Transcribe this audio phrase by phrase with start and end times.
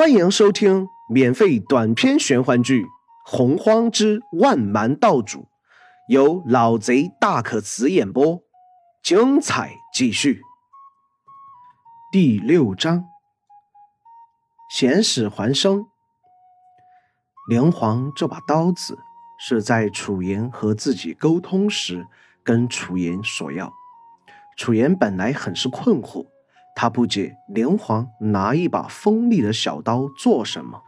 [0.00, 2.84] 欢迎收听免费短篇玄幻剧
[3.26, 5.40] 《洪荒之万蛮道主》，
[6.08, 8.42] 由老贼大可辞演播，
[9.02, 10.40] 精彩继续。
[12.10, 13.04] 第六章，
[14.70, 15.84] 险始还生。
[17.50, 18.96] 连环这把刀子
[19.38, 22.06] 是在楚言和自己沟通时
[22.42, 23.70] 跟楚言索要。
[24.56, 26.26] 楚言本来很是困惑。
[26.74, 30.82] 他不解连环拿一把锋利的小刀做什么？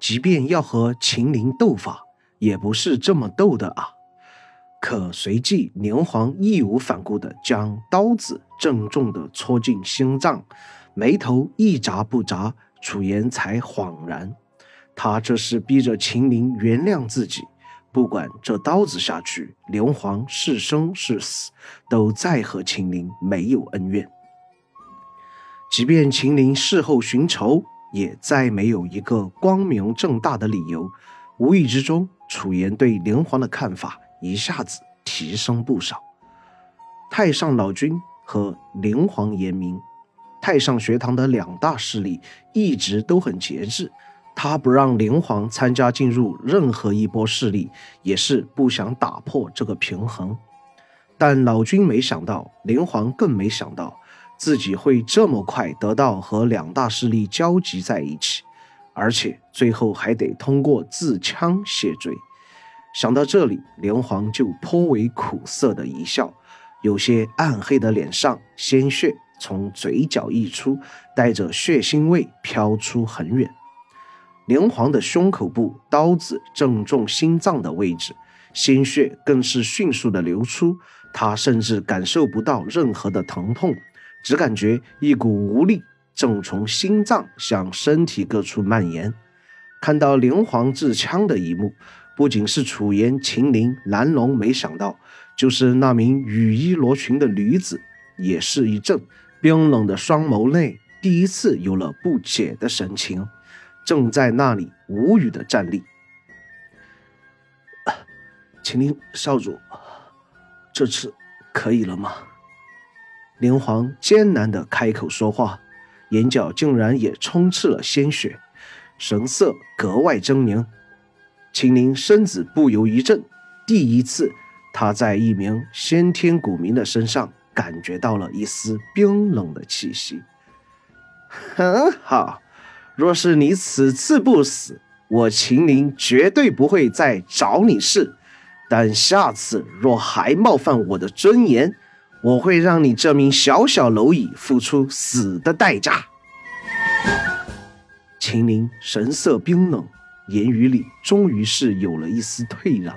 [0.00, 2.02] 即便要和秦陵斗法，
[2.38, 3.88] 也不是这么斗的啊！
[4.80, 10.44] 可随即连环义无反顾地将刀子郑重地戳进心脏，
[10.92, 14.36] 眉头一眨不眨，楚言才恍然，
[14.94, 17.42] 他这是逼着秦陵原谅自己，
[17.90, 21.50] 不管这刀子下去，连环是生是死，
[21.88, 24.06] 都再和秦陵没有恩怨。
[25.70, 30.88] 即便秦陵事后寻仇，也再没有一个光明正大的理由。
[31.38, 36.00] 无意之中，楚言对灵皇的看法一下子提升不少。
[37.10, 39.80] 太上老君和灵皇严明，
[40.40, 42.20] 太上学堂的两大势力
[42.52, 43.90] 一直都很节制，
[44.36, 47.68] 他不让灵皇参加进入任何一波势力，
[48.02, 50.36] 也是不想打破这个平衡。
[51.18, 53.96] 但老君没想到，灵皇更没想到。
[54.44, 58.42] 自己会这么快得到和两大势力交集在一起，
[58.92, 62.12] 而且最后还得通过自枪谢罪。
[62.94, 66.30] 想到这里，连环就颇为苦涩的一笑，
[66.82, 70.78] 有些暗黑的脸上鲜血从嘴角溢出，
[71.16, 73.50] 带着血腥味飘出很远。
[74.46, 78.14] 连环的胸口部刀子正中心脏的位置，
[78.52, 80.76] 鲜血更是迅速的流出，
[81.14, 83.74] 他甚至感受不到任何的疼痛。
[84.24, 89.14] 只感觉一股无力正从心脏向身体各处蔓延。
[89.80, 91.74] 看到连环自枪的一幕，
[92.16, 94.98] 不仅是楚言、秦陵、蓝龙没想到，
[95.36, 97.80] 就是那名羽衣罗裙的女子
[98.16, 99.02] 也是一怔，
[99.42, 103.28] 冰冷的双眸内第一次有了不解的神情，
[103.84, 105.84] 正在那里无语的站立。
[108.64, 109.58] 秦陵少主，
[110.72, 111.12] 这次
[111.52, 112.14] 可以了吗？
[113.44, 115.60] 连环艰难的开口说话，
[116.08, 118.40] 眼角竟然也充斥了鲜血，
[118.96, 120.64] 神色格外狰狞。
[121.52, 123.22] 秦陵身子不由一震，
[123.66, 124.32] 第一次
[124.72, 130.22] 他在一名先天古民的身上感觉到了一丝冰冷的气息。
[131.28, 132.40] 很好，
[132.96, 138.14] 若是你此次不死，我秦陵绝对不会再找你事。
[138.70, 141.76] 但下次若还冒犯我的尊严，
[142.24, 146.06] 我会让你这名小小蝼蚁付出死的代价。
[148.18, 149.86] 秦陵神色冰冷，
[150.28, 152.96] 言语里终于是有了一丝退让，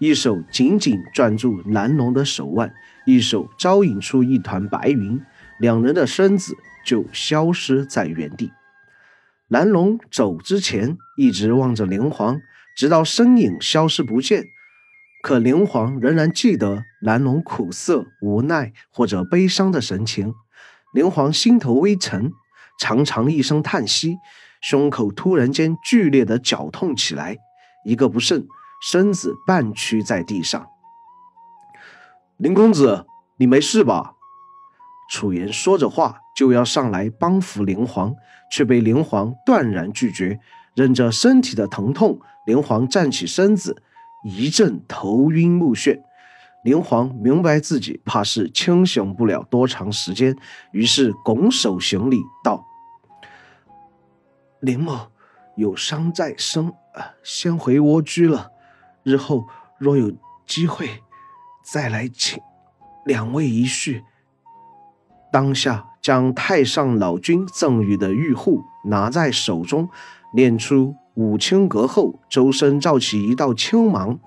[0.00, 2.74] 一手紧紧攥住蓝龙的手腕，
[3.06, 5.20] 一手招引出一团白云，
[5.60, 8.50] 两人的身子就消失在原地。
[9.46, 12.42] 蓝龙走之前一直望着连环，
[12.76, 14.48] 直到身影消失不见。
[15.26, 20.32] 可连环仍然记得蓝龙苦涩、无奈或者悲伤的神情，
[20.94, 22.30] 连环心头微沉，
[22.78, 24.18] 长长一声叹息，
[24.60, 27.38] 胸口突然间剧烈的绞痛起来，
[27.84, 28.46] 一个不慎，
[28.80, 30.68] 身子半屈在地上。
[32.36, 33.04] 林公子，
[33.38, 34.12] 你没事吧？
[35.10, 38.14] 楚言说着话就要上来帮扶连环，
[38.52, 40.38] 却被连环断然拒绝，
[40.76, 43.82] 忍着身体的疼痛，灵皇站起身子。
[44.24, 46.02] 一阵头晕目眩，
[46.64, 50.36] 林皇明白自己怕是清醒不了多长时间，
[50.72, 52.66] 于是拱手行礼道
[54.60, 55.08] ：“林某
[55.56, 56.72] 有伤在身，
[57.22, 58.50] 先回蜗居了。
[59.04, 59.46] 日后
[59.78, 60.12] 若有
[60.44, 60.88] 机会，
[61.62, 62.40] 再来请
[63.04, 64.02] 两位一叙。”
[65.30, 69.88] 当下将太上老君赠予的玉护拿在手中，
[70.34, 70.96] 念出。
[71.16, 74.18] 五清阁后，周身罩起一道青芒，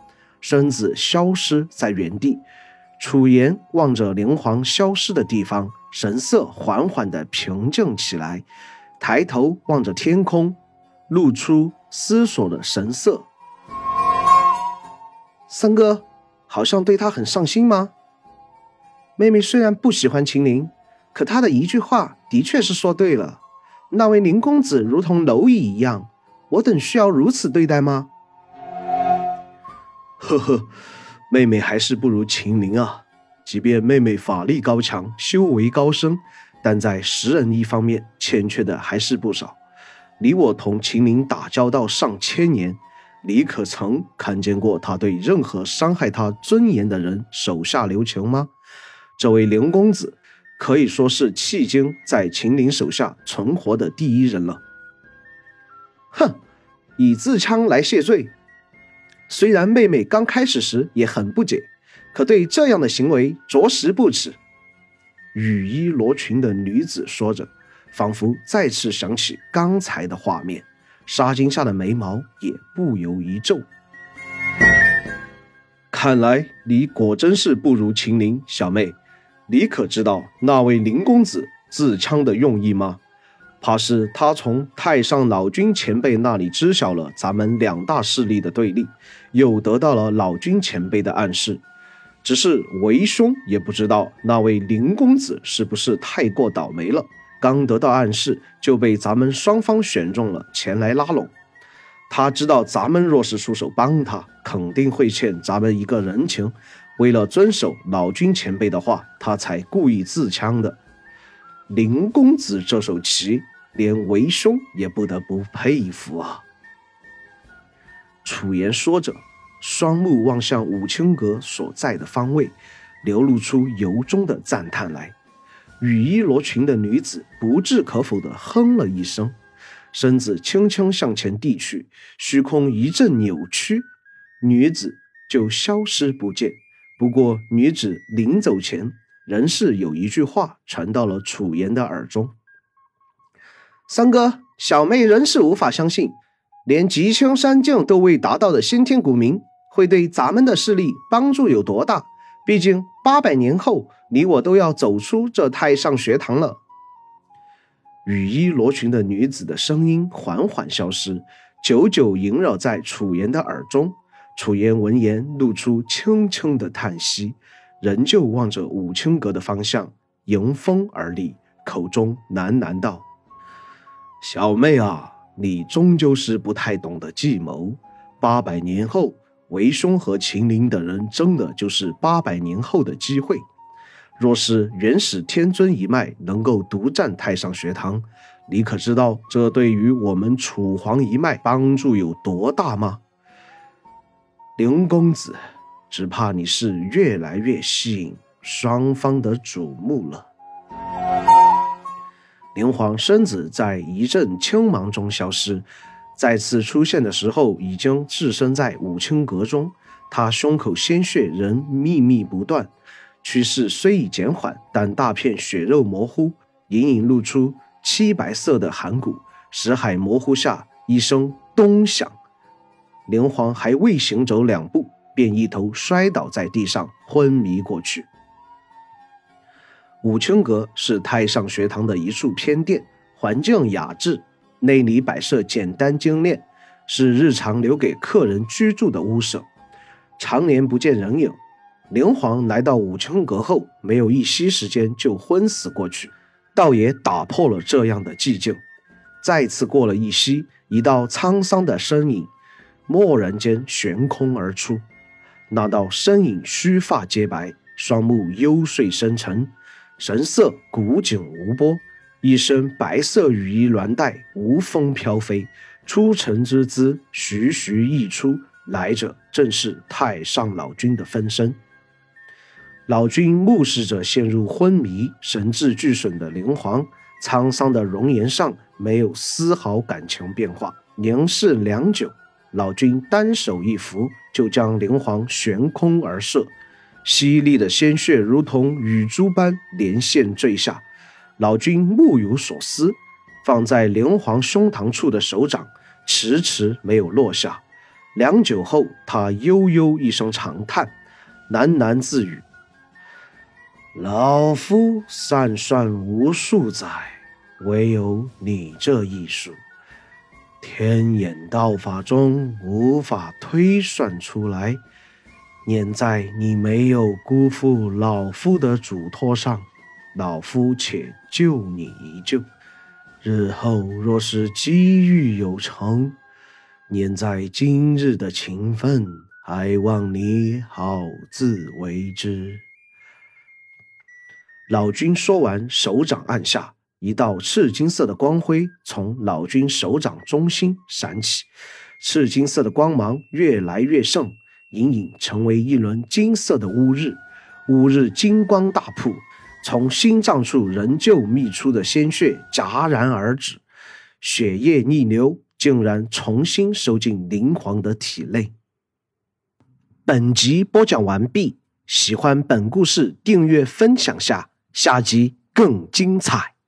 [0.41, 2.39] 身子消失在原地。
[2.99, 8.43] 楚言望着灵皇消失的地方，神色缓缓的平静起来，
[8.99, 10.55] 抬头望着天空，
[11.09, 13.23] 露出思索的神色。
[15.47, 16.03] 三哥
[16.47, 17.91] 好像对他很上心吗？
[19.15, 20.67] 妹妹虽然不喜欢秦陵，
[21.13, 23.41] 可他的一句话的确是说对了。
[23.91, 26.09] 那位林公子如同蝼蚁一样。
[26.51, 28.09] 我等需要如此对待吗？
[30.17, 30.67] 呵呵，
[31.31, 33.03] 妹妹还是不如秦陵啊。
[33.45, 36.17] 即便妹妹法力高强，修为高深，
[36.63, 39.55] 但在识人一方面欠缺的还是不少。
[40.19, 42.75] 你我同秦陵打交道上千年，
[43.25, 48.49] 你可曾看见过他对任何伤害他尊严的人手下留情吗？
[49.17, 50.17] 这位林公子
[50.59, 54.61] 可以说是迄今在秦陵手下存活的第一人了。
[56.09, 56.35] 哼，
[56.97, 58.29] 以自戕来谢罪。
[59.27, 61.69] 虽然妹妹刚开始时也很不解，
[62.13, 64.33] 可对这样的行为着实不耻。
[65.33, 67.47] 雨衣罗裙的女子说着。
[67.91, 70.63] 仿佛再次想起刚才的画面，
[71.07, 73.63] 纱巾下的眉毛也不由一皱。
[75.89, 78.93] 看来你果真是不如秦陵，小妹，
[79.47, 82.99] 你可知道那位林公子自枪的用意吗？
[83.61, 88.87] 怕是他从太上老君前辈那里知晓了咱们两大势力的对立，
[89.31, 91.59] 又得到了老君前辈的暗示。
[92.23, 97.03] 只是为兄也不知道那位林公子是不是太过倒霉了。
[97.41, 101.27] 刚得到暗示，就被咱们双方选中了前来拉拢。
[102.09, 106.51] 他知道咱们若是出手帮他，肯定会欠咱们一个人情。
[106.97, 110.77] 为了遵守老君前辈的话，他才故意自枪的。
[111.69, 113.43] 林公子这手棋，
[113.73, 116.39] 连为兄也不得不佩服啊！
[118.23, 119.13] 楚言说着，
[119.61, 122.49] 双目望向武清阁所在的方位，
[123.05, 125.13] 流露出由衷的赞叹来。
[125.79, 129.31] 雨衣罗裙的女子不置可否地哼了一声，
[129.93, 131.87] 身子轻轻向前递去，
[132.17, 133.83] 虚空一阵扭曲，
[134.41, 134.97] 女子
[135.29, 136.51] 就消失不见。
[136.97, 138.91] 不过，女子临走前，
[139.29, 142.31] 仍是有一句话传到了楚言的耳中
[143.87, 146.11] ：“三哥，小妹仍是无法相信，
[146.65, 149.39] 连极清三境都未达到的先天古民，
[149.71, 152.03] 会对咱们的势力帮助有多大。
[152.45, 156.57] 毕竟，八百年后。”你我都要走出这太上学堂了。
[158.07, 161.21] 雨衣罗裙的女子的声音缓缓消失，
[161.63, 163.93] 久久萦绕在楚言的耳中。
[164.35, 167.35] 楚言闻言，露出轻轻的叹息，
[167.81, 169.91] 仍旧望着武清阁的方向，
[170.25, 171.35] 迎风而立，
[171.65, 173.01] 口中喃喃道
[174.21, 177.73] ：“小妹啊，你终究是不太懂得计谋。
[178.19, 179.13] 八百年后，
[179.49, 183.37] 为兄和秦陵等人争的就是八百年后的机会。”
[184.19, 188.03] 若是元始天尊一脉能够独占太上学堂，
[188.51, 192.99] 你可知道这对于我们楚皇一脉帮助有多大吗？
[194.57, 195.33] 林公子，
[195.89, 200.25] 只怕你是越来越吸引双方的瞩目了。
[202.55, 205.63] 灵皇身子在一阵青芒中消失，
[206.17, 209.71] 再次出现的时候，已经置身在武清阁中，
[210.11, 212.69] 他胸口鲜血仍密密不断。
[213.23, 216.31] 趋势虽已减缓，但大片血肉模糊，
[216.69, 217.53] 隐隐露出
[217.83, 219.19] 漆白色的骸骨。
[219.51, 222.11] 识海模糊下，一声咚响，
[223.07, 228.05] 灵皇还未行走两步，便一头摔倒在地上，昏迷过去。
[230.01, 232.81] 武清阁是太上学堂的一处偏殿，
[233.17, 234.23] 环境雅致，
[234.61, 236.41] 内里摆设简单精炼，
[236.87, 239.43] 是日常留给客人居住的屋舍，
[240.17, 241.29] 常年不见人影。
[241.89, 246.09] 灵皇来到武清阁后，没有一息时间就昏死过去，
[246.55, 248.55] 倒也打破了这样的寂静。
[249.21, 252.25] 再次过了一息，一道沧桑的身影
[252.87, 254.79] 蓦然间悬空而出。
[255.49, 259.47] 那道身影须发皆白，双目幽邃深沉，
[259.97, 261.77] 神色古井无波，
[262.21, 265.47] 一身白色羽衣鸾带无风飘飞，
[265.85, 268.39] 出尘之姿徐徐溢出。
[268.67, 271.55] 来者正是太上老君的分身。
[272.85, 276.85] 老君目视着陷入昏迷、神志俱损的灵皇，
[277.23, 280.71] 沧桑的容颜上没有丝毫感情变化。
[280.95, 282.11] 凝视良久，
[282.51, 286.45] 老君单手一扶，就将灵皇悬空而射，
[287.03, 290.81] 犀利的鲜血如同雨珠般连线坠下。
[291.37, 292.91] 老君目有所思，
[293.45, 295.67] 放在灵皇胸膛处的手掌
[296.05, 297.61] 迟迟没有落下。
[298.15, 300.91] 良久后，他悠悠一声长叹，
[301.51, 302.41] 喃喃自语。
[303.95, 306.87] 老夫善算无数载，
[307.61, 309.53] 唯有你这一术，
[310.61, 314.77] 天眼道法中无法推算出来。
[315.67, 319.61] 念在你没有辜负老夫的嘱托上，
[320.15, 322.43] 老夫且救你一救。
[323.21, 326.11] 日后若是机遇有成，
[326.89, 329.05] 念在今日的情分，
[329.45, 332.61] 还望你好自为之。
[334.69, 341.45] 老君说完，手掌按下，一道赤金色的光辉从老君手掌中心闪起，
[342.01, 344.33] 赤金色的光芒越来越盛，
[344.71, 347.15] 隐隐成为一轮金色的乌日。
[347.69, 349.13] 乌日金光大瀑，
[349.63, 353.59] 从心脏处仍旧泌出的鲜血戛然而止，
[354.19, 358.53] 血液逆流，竟然重新收进灵皇的体内。
[360.03, 366.58] 本集播讲完毕，喜欢本故事，订阅分享下，下集更精彩。